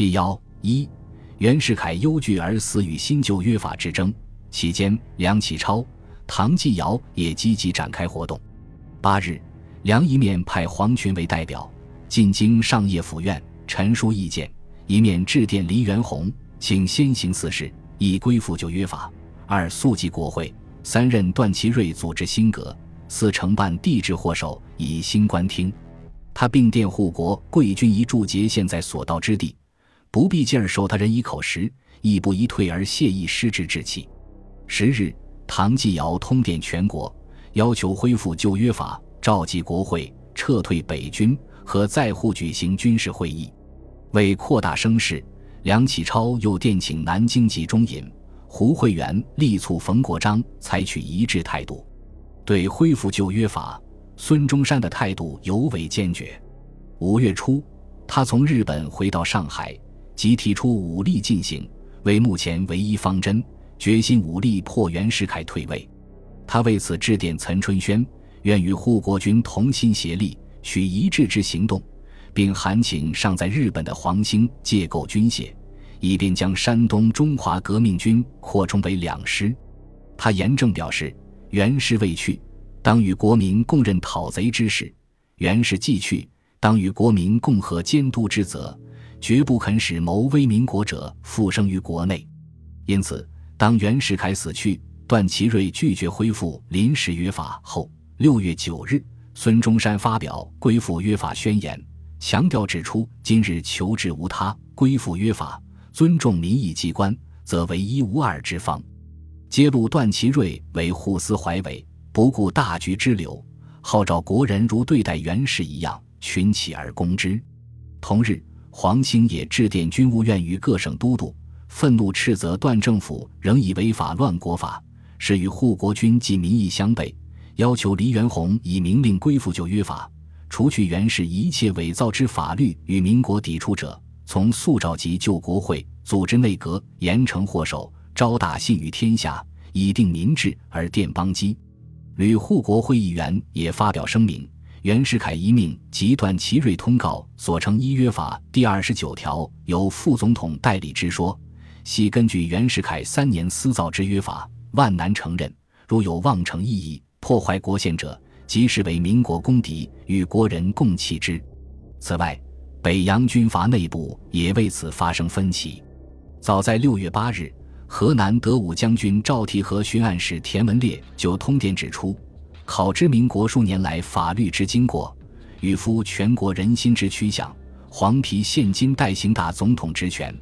[0.00, 0.88] 七幺一，
[1.36, 4.10] 袁世凯忧惧而死与新旧约法之争
[4.50, 5.84] 期间，梁启超、
[6.26, 8.40] 唐继尧也积极展开活动。
[9.02, 9.38] 八日，
[9.82, 11.70] 梁一面派黄群为代表
[12.08, 14.50] 进京上叶府院陈述意见，
[14.86, 19.12] 一面致电黎元洪，请先行四事，一归附旧约法，
[19.46, 20.50] 二速记国会，
[20.82, 22.74] 三任段祺瑞组织新阁，
[23.06, 25.70] 四承办帝制祸首，以新官厅。
[26.32, 29.54] 他并电护国贵军一驻节，现在所到之地，
[30.10, 34.08] 不必劲儿受他人一口实，亦不宜退而谢意失之志气。
[34.66, 35.14] 十日，
[35.46, 37.14] 唐继尧通电全国。
[37.54, 43.52] 要求恢复旧约法，召集国会，撤退北军和在沪举行军事会议。
[44.12, 45.24] 为扩大声势，
[45.64, 48.08] 梁启超又电请南京集中营
[48.46, 51.84] 胡慧元力促冯国璋采取一致态度。
[52.44, 53.80] 对恢复旧约法，
[54.16, 56.40] 孙中山的态度尤为坚决。
[57.00, 57.62] 五月初，
[58.06, 59.76] 他从日本回到上海，
[60.20, 61.66] 即提出武力进行
[62.02, 63.42] 为目前唯一方针，
[63.78, 65.88] 决心武力迫袁世凯退位。
[66.46, 68.06] 他为此致电岑春轩，
[68.42, 71.82] 愿与护国军同心协力，取一致之行动，
[72.34, 75.54] 并函请尚在日本的黄兴借构军械，
[76.00, 79.56] 以便将山东中华革命军扩充为两师。
[80.18, 81.16] 他严正表示，
[81.48, 82.38] 袁氏未去，
[82.82, 84.84] 当与国民共任讨贼之事；
[85.36, 86.28] 袁氏既去，
[86.60, 88.78] 当与国民共和监督之责，
[89.20, 92.26] 绝不肯使谋威民国者复生于国内。
[92.86, 94.80] 因此，当袁世凯死去。
[95.06, 99.04] 段祺瑞拒绝恢复临时约法后，六月九日，
[99.34, 101.84] 孙中山发表归附约法宣言，
[102.20, 105.60] 强调指出：今日求治无他，归附约法，
[105.92, 107.12] 尊重民意机关，
[107.42, 108.80] 则唯一无二之方。
[109.48, 113.44] 揭露段祺瑞为护私怀伪，不顾大局之流，
[113.80, 117.42] 号召国人如对待袁氏一样群起而攻之。
[118.00, 118.40] 同日，
[118.70, 121.34] 黄兴也致电军务院与各省都督，
[121.68, 124.82] 愤怒斥责段政府仍以违法乱国法。
[125.22, 127.14] 是与护国军及民意相悖，
[127.56, 130.10] 要求黎元洪以明令归附旧约法，
[130.48, 141.54] 除去袁氏一切伪造之法律与民国抵触者，从速召集旧国会，组织内阁，严惩祸首，招大信于天下，以定民治而奠邦基。
[142.16, 144.48] 吕护国会议员也发表声明：
[144.82, 151.38] 袁世凯一命及段祺瑞通告所称一约法第二十九条由副总统代理之说，
[151.84, 154.48] 系根据袁世凯三年私造之约法。
[154.72, 155.52] 万难承认，
[155.86, 161.42] 如有妄成异议、破坏国宪者，即视为民国公敌，与国人共弃之。
[161.98, 162.40] 此外，
[162.80, 165.82] 北洋军阀内部也为此发生分歧。
[166.40, 167.52] 早在六月八日，
[167.86, 172.16] 河南德武将军赵悌和巡按使田文烈就通电指出：
[172.70, 175.12] 考知民国数年来法律之经过，
[175.58, 177.52] 与夫全国人心之趋向，
[177.88, 180.32] 黄皮现今代行大总统职权，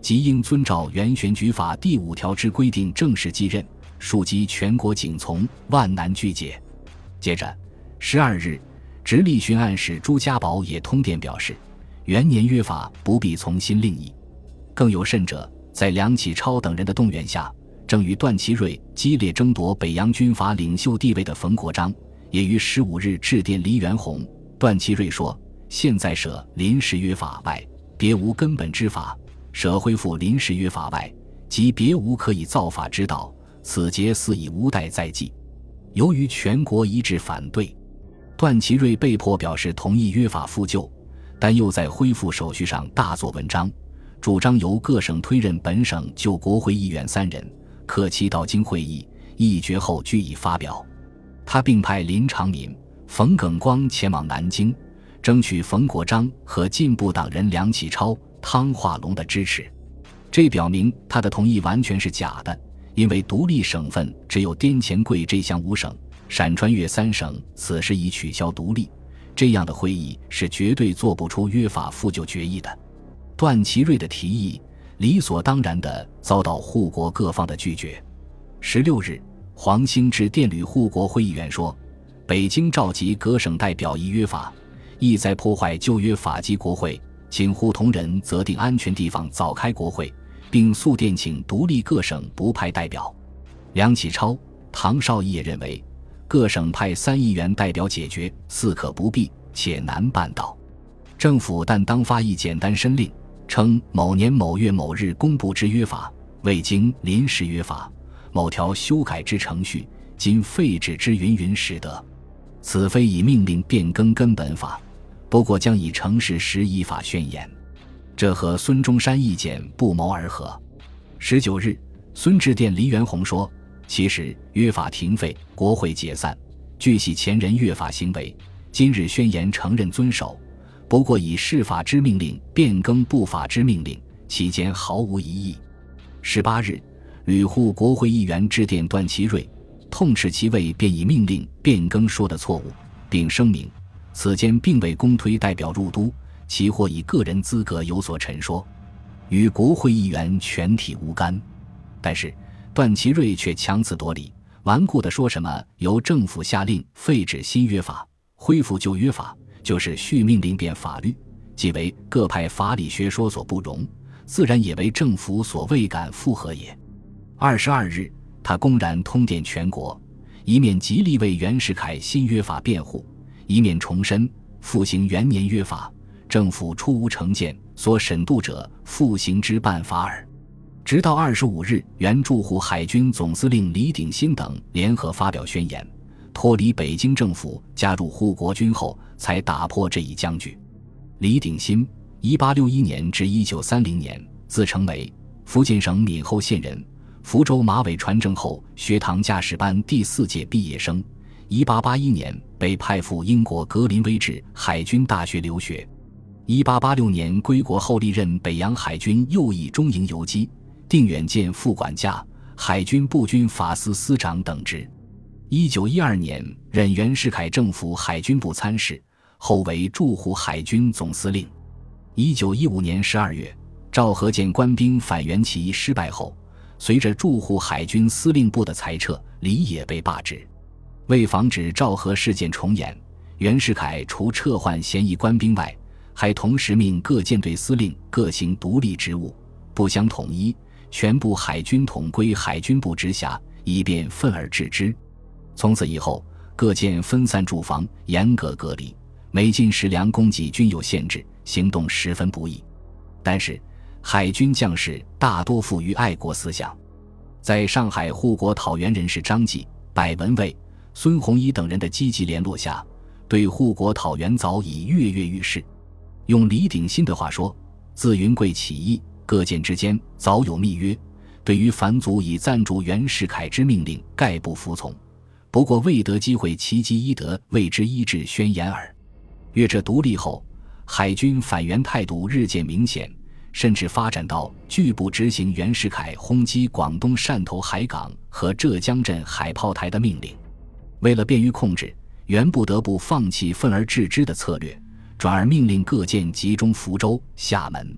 [0.00, 3.62] 即应遵照原选举法第五条之规定正式继任。
[3.98, 6.58] 庶及全国景从，万难拒解。
[7.20, 7.54] 接着，
[7.98, 8.58] 十二日，
[9.04, 11.54] 直隶巡按使朱家宝也通电表示，
[12.06, 14.10] 元年约法不必从新另议。
[14.72, 17.52] 更有甚者，在梁启超等人的动员下，
[17.86, 21.92] 正与段祺瑞激烈争夺北洋军阀领袖地位的冯国璋，
[22.30, 24.26] 也于十五日致电黎元洪。
[24.58, 27.64] 段祺瑞说：“现在舍临时约法外，
[27.98, 29.16] 别无根本之法；
[29.52, 31.12] 舍恢复临时约法外，
[31.48, 33.32] 即别无可以造法之道。”
[33.66, 35.32] 此节似已无待再记。
[35.94, 37.74] 由于全国一致反对，
[38.36, 40.86] 段祺瑞被迫表示同意约法复旧，
[41.40, 43.72] 但又在恢复手续上大做文章，
[44.20, 47.42] 主张由各省推任本省旧国会议员三人，
[47.86, 49.06] 克期到京会议
[49.36, 50.84] 议决后据以发表。
[51.46, 54.74] 他并派林长民、冯耿光前往南京，
[55.22, 59.70] 争取冯国璋和进步党人梁启超、汤化龙的支持。
[60.30, 62.58] 这表明他的同意完全是假的。
[62.94, 65.92] 因为独立省份只有滇黔桂这项五省，
[66.28, 68.88] 陕川粤三省此时已取消独立，
[69.34, 72.78] 这样的会议是绝对做不出约法复旧决议的。
[73.36, 74.62] 段祺瑞的提议
[74.98, 78.02] 理所当然地遭到护国各方的拒绝。
[78.60, 79.20] 十六日，
[79.54, 81.76] 黄兴致电旅护国会议员说
[82.26, 84.52] ：“北京召集各省代表议约法，
[84.98, 90.12] 意在破坏旧约法及国会，请护同仁择定安全地方早开国会。”
[90.50, 93.12] 并速电请独立各省不派代表。
[93.72, 94.38] 梁启超、
[94.70, 95.82] 唐绍仪也认为，
[96.28, 100.56] 各省派三议员代表解决，似可不必，且难办到。
[101.18, 103.10] 政府但当发一简单申令，
[103.46, 106.12] 称某年某月某日公布之约法，
[106.42, 107.90] 未经临时约法，
[108.32, 109.86] 某条修改之程序，
[110.16, 112.04] 今废止之云云使得。
[112.62, 114.80] 此非以命令变更根本法，
[115.28, 117.48] 不过将以城市时依法宣言。
[118.16, 120.58] 这和孙中山意见不谋而合。
[121.18, 121.78] 十九日，
[122.14, 123.50] 孙致电黎元洪说
[123.86, 126.36] ：“其实约法停废，国会解散，
[126.78, 128.34] 据系前人越法行为。
[128.72, 130.38] 今日宣言承认遵守，
[130.88, 135.56] 不过以释法之命令变更不法之命令，其间毫无疑义。”
[136.22, 136.80] 十八日，
[137.24, 139.48] 吕护国会议员致电段祺瑞，
[139.90, 142.72] 痛斥其未便以命令变更说的错误，
[143.10, 143.70] 并声明
[144.12, 146.12] 此间并未公推代表入都。
[146.46, 148.64] 其或以个人资格有所陈说，
[149.30, 151.40] 与国会议员全体无干。
[152.02, 152.32] 但是
[152.74, 154.30] 段祺瑞却强词夺理，
[154.64, 159.34] 顽固地说什么由政府下令废止新约法，恢复旧约法，
[159.64, 161.16] 就是续命令变法律，
[161.56, 163.84] 即为各派法理学说所不容，
[164.26, 166.78] 自然也为政府所未敢复合也。
[167.36, 168.12] 二十二日，
[168.42, 170.00] 他公然通电全国，
[170.44, 173.04] 一面极力为袁世凯新约法辩护，
[173.46, 174.30] 一面重申
[174.60, 175.90] 复行元年约法。
[176.28, 180.26] 政府出无成见，所审度者复行之办法耳。
[180.84, 185.86] 直到二十五日，原驻沪海军总司令李鼎新等联合发表宣言，
[186.34, 190.58] 脱离北京政府，加入护国军后，才打破这一僵局。
[191.20, 191.88] 李鼎新，
[192.20, 195.10] 一八六一年至一九三零年，自称为
[195.46, 196.84] 福建省闽侯县人，
[197.22, 201.02] 福州马尾船政后学堂驾驶班第四届毕业生。
[201.48, 205.88] 一八八一年被派赴英国格林威治海军大学留学。
[206.46, 210.50] 一八八六年归国后，历任北洋海军右翼中营游击、
[210.88, 212.22] 定远舰副管家、
[212.56, 214.90] 海军步军法司司长等职。
[215.50, 219.00] 一九一二年任袁世凯政府海军部参事，
[219.36, 221.46] 后为驻沪海军总司令。
[222.14, 223.54] 一九一五年十二月，
[223.92, 226.34] 赵和舰官兵反袁起义失败后，
[226.78, 230.46] 随着驻沪海军司令部的裁撤，李也被罢职。
[231.08, 232.98] 为防止赵和事件重演，
[233.36, 235.76] 袁世凯除撤换嫌疑官兵外，
[236.14, 239.36] 还同时命各舰队司令各行独立职务，
[239.74, 240.56] 不相统一，
[240.90, 244.96] 全部海军统归海军部直辖，以便分而治之。
[245.56, 246.24] 从此以后，
[246.56, 248.94] 各舰分散驻防，严格隔离，
[249.30, 252.62] 每进食粮供给均有限制，行动十分不易。
[253.22, 253.60] 但是，
[254.02, 256.76] 海军将士大多富于爱国思想，
[257.40, 260.54] 在上海护国讨袁人士张继、柏文蔚、
[260.92, 262.84] 孙洪一等人的积极联络下，
[263.28, 265.64] 对护国讨袁早已跃跃欲试。
[266.26, 267.54] 用李鼎新的话说
[267.94, 270.96] ：“自云贵起义，各舰之间早有密约。
[271.42, 274.94] 对于反祖以赞助袁世凯之命令，概不服从。
[275.54, 278.92] 不过未得机会，其机一德，谓之一致宣言耳。”
[279.54, 280.44] 越这独立后，
[280.84, 283.08] 海军反袁态度日渐明显，
[283.52, 290.36] 甚至发展到拒不执行袁世凯轰击广东汕头海港和浙江镇海炮台的命令。
[290.98, 291.94] 为了便于控制，
[292.26, 294.76] 袁不得不放弃分而治之的策略。
[295.16, 297.96] 转而命令各舰集中福州、厦门，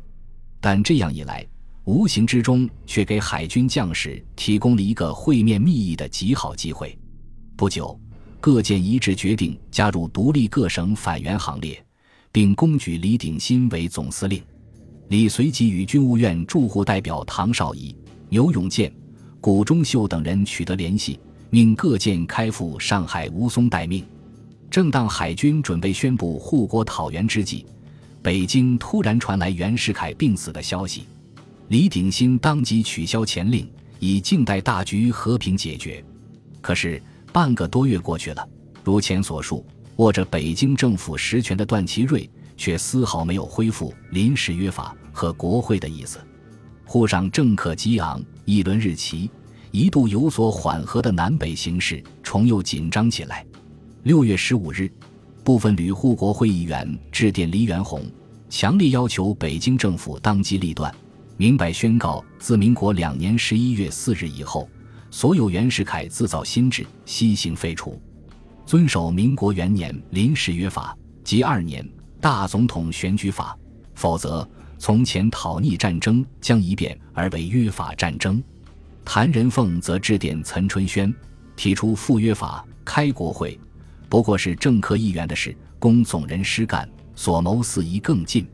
[0.61, 1.43] 但这样一来，
[1.85, 6.94] 无形之中却给海军将士提供了一个会面密议的极好机会。
[7.56, 7.99] 不久，
[8.38, 11.82] 各舰一致决定加入独立各省反袁行列，
[12.31, 14.43] 并公举李鼎新为总司令。
[15.08, 17.97] 李随即与军务院驻沪代表唐绍仪、
[18.29, 18.93] 牛永健、
[19.41, 21.19] 谷中秀等人取得联系，
[21.49, 24.05] 命各舰开赴上海吴淞待命。
[24.70, 27.64] 正当海军准备宣布护国讨袁之际，
[28.20, 31.05] 北京突然传来袁世凯病死的消息。
[31.69, 33.67] 李鼎新当即取消前令，
[33.98, 36.05] 以静待大局和平解决。
[36.60, 37.01] 可是
[37.36, 38.48] 半个多月过去了，
[38.82, 39.62] 如前所述，
[39.96, 42.26] 握着北京政府实权的段祺瑞
[42.56, 46.19] 却丝毫没有恢复临时约法和国会的意思。
[46.86, 49.31] 沪上政客激昂，议论日期，
[49.70, 53.44] 一度有所缓和的南北形势重又紧张起来。
[54.05, 54.90] 六月十五日，
[55.44, 58.00] 部分旅沪国会议员致电黎元洪，
[58.48, 60.90] 强烈要求北京政府当机立断，
[61.36, 64.66] 明白宣告：自民国两年十一月四日以后，
[65.17, 67.99] 所有袁世凯自造新制悉行废除，
[68.67, 70.94] 遵守民国元年临时约法
[71.25, 71.82] 及二年
[72.20, 73.56] 大总统选举法，
[73.94, 74.46] 否则
[74.79, 78.44] 从前讨逆战争将一变而为约法战争。
[79.06, 81.11] 谭仁凤则致电岑春轩，
[81.56, 83.58] 提出赴约法、开国会。
[84.11, 88.46] 不过是政客议员的事，供总人师干，所谋似宜更近。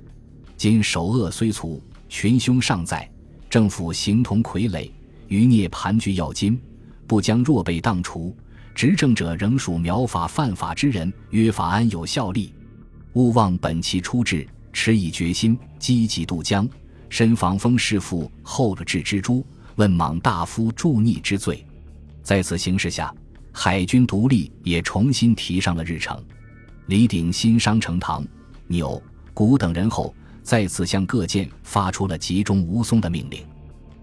[0.57, 3.11] 今首恶虽除，群凶尚在，
[3.50, 4.88] 政府形同傀儡，
[5.32, 6.60] 余孽盘踞要津，
[7.06, 8.36] 不将若被荡除，
[8.74, 12.52] 执政者仍属苗法犯法之人，约法安有效力？
[13.14, 16.68] 勿忘本期初志，持以决心，积极渡江，
[17.08, 19.42] 身防风弑父，后治之诛，
[19.76, 21.64] 问莽大夫助逆之罪。
[22.22, 23.10] 在此形势下。
[23.54, 26.22] 海军独立也重新提上了日程。
[26.86, 28.26] 李鼎新商成唐、
[28.66, 29.02] 钮、
[29.34, 33.44] 谷等人后，再次向各舰发出了集中吴淞的命令。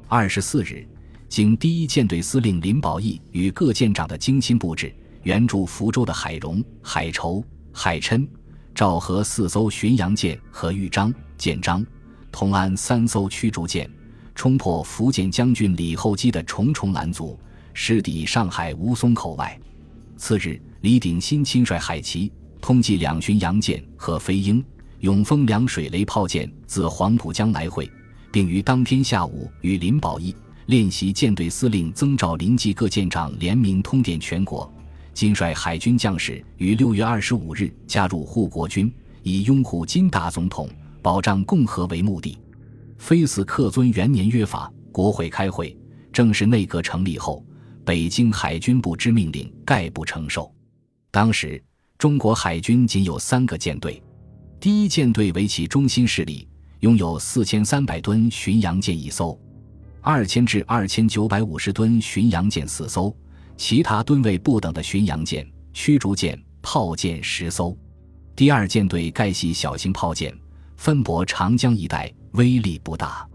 [0.07, 0.88] 二十四日，
[1.29, 8.27] 经第一舰队司令林保义与各舰长的精心布置，援助福州的海荣、海筹、海琛、
[8.74, 11.86] 赵和四艘巡洋舰和豫章、建章、
[12.31, 13.88] 同安三艘驱逐舰，
[14.33, 17.39] 冲破福建将军李厚基的重重拦阻，
[17.75, 19.57] 驶抵上海吴淞口外。
[20.17, 24.65] 次日，李鼎新亲率海旗、通缉两巡洋舰和飞鹰、
[25.01, 27.88] 永丰两水雷炮舰自黄浦江来会。
[28.31, 30.36] 并于当天下午与林保义、
[30.70, 34.72] 练习舰队司令曾兆林及各舰长联名通电全国，
[35.16, 40.70] 今率海军将士于六月二十五日加入护国军，以拥护金大总统、
[41.02, 42.38] 保障共和为目的。
[43.00, 45.76] 非死克尊元年约法，国会开会，
[46.14, 47.44] 正式内阁成立后，
[47.84, 50.54] 北京海军部之命令概不承受。
[51.10, 51.60] 当时
[51.98, 54.00] 中国海军仅有三个舰队，
[54.60, 56.48] 第一舰队为其中心势力。
[56.82, 59.38] 拥有四千三百吨巡洋舰一艘，
[60.01, 63.13] 二千至二千九百五十吨巡洋舰四艘，
[63.58, 67.77] 其他吨位不等的巡洋舰、驱逐舰、炮舰十艘。
[68.34, 70.34] 第二舰队盖系小型炮舰，
[70.77, 73.27] 分泊长江一带，威力不大。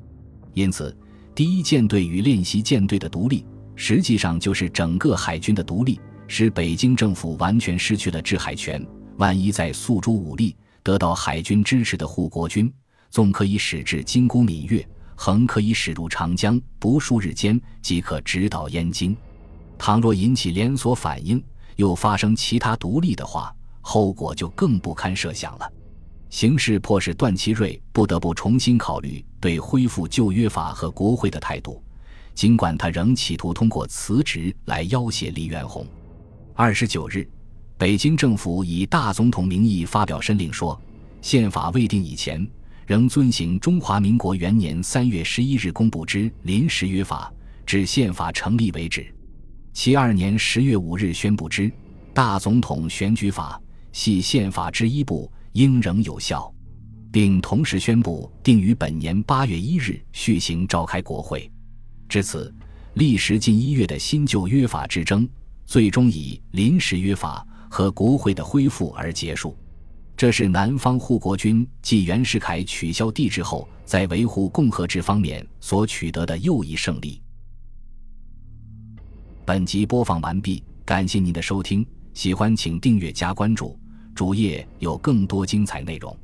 [0.54, 0.96] 因此，
[1.34, 3.44] 第一舰队与练习舰队的独立，
[3.76, 8.84] 实际上就是整个海军的独立，使北京政府完全失去了制海权。
[9.18, 12.72] 万一在诉诸武力，得到海军支持的护国军。
[13.10, 14.84] 纵可以使至金箍闽粤，
[15.16, 19.16] 横可以驶入长江，不数日间即可直捣燕京。
[19.78, 21.42] 倘若引起连锁反应，
[21.76, 25.72] 又发生其他独立的话，后果就更不堪设想了。
[26.30, 31.80] 形势迫使段祺瑞不得不重新考虑对恢复旧约法和国会的态度，
[32.34, 35.86] 尽管他仍企图通过辞职来要挟黎元洪。
[36.54, 37.28] 二十九日，
[37.76, 40.80] 北京政府以大总统名义发表申令说，
[41.22, 42.44] 宪法未定以前。
[42.86, 47.32] 仍遵行中华民国元年三月十一日公布之临时约法，
[47.64, 49.06] 至宪法成立为止。
[49.72, 51.70] 其二年十月五日宣布之
[52.12, 53.60] 大总统选举法，
[53.92, 56.52] 系宪法之一部，应仍有效，
[57.10, 61.50] 并同时宣布定于本年八月一日续行召开国会。
[62.06, 62.54] 至此，
[62.94, 65.26] 历时近一月的新旧约法之争，
[65.64, 69.56] 最终以临时约法和国会的恢复而结束。
[70.16, 77.20] 这是南方护国军继袁世凯取消帝制后，在维护共和制方面所取得的又一胜利。
[79.44, 83.78] 本集播放完毕，感谢您的收听，喜欢请订阅加关注，
[84.14, 86.16] 主页有更多精彩内容。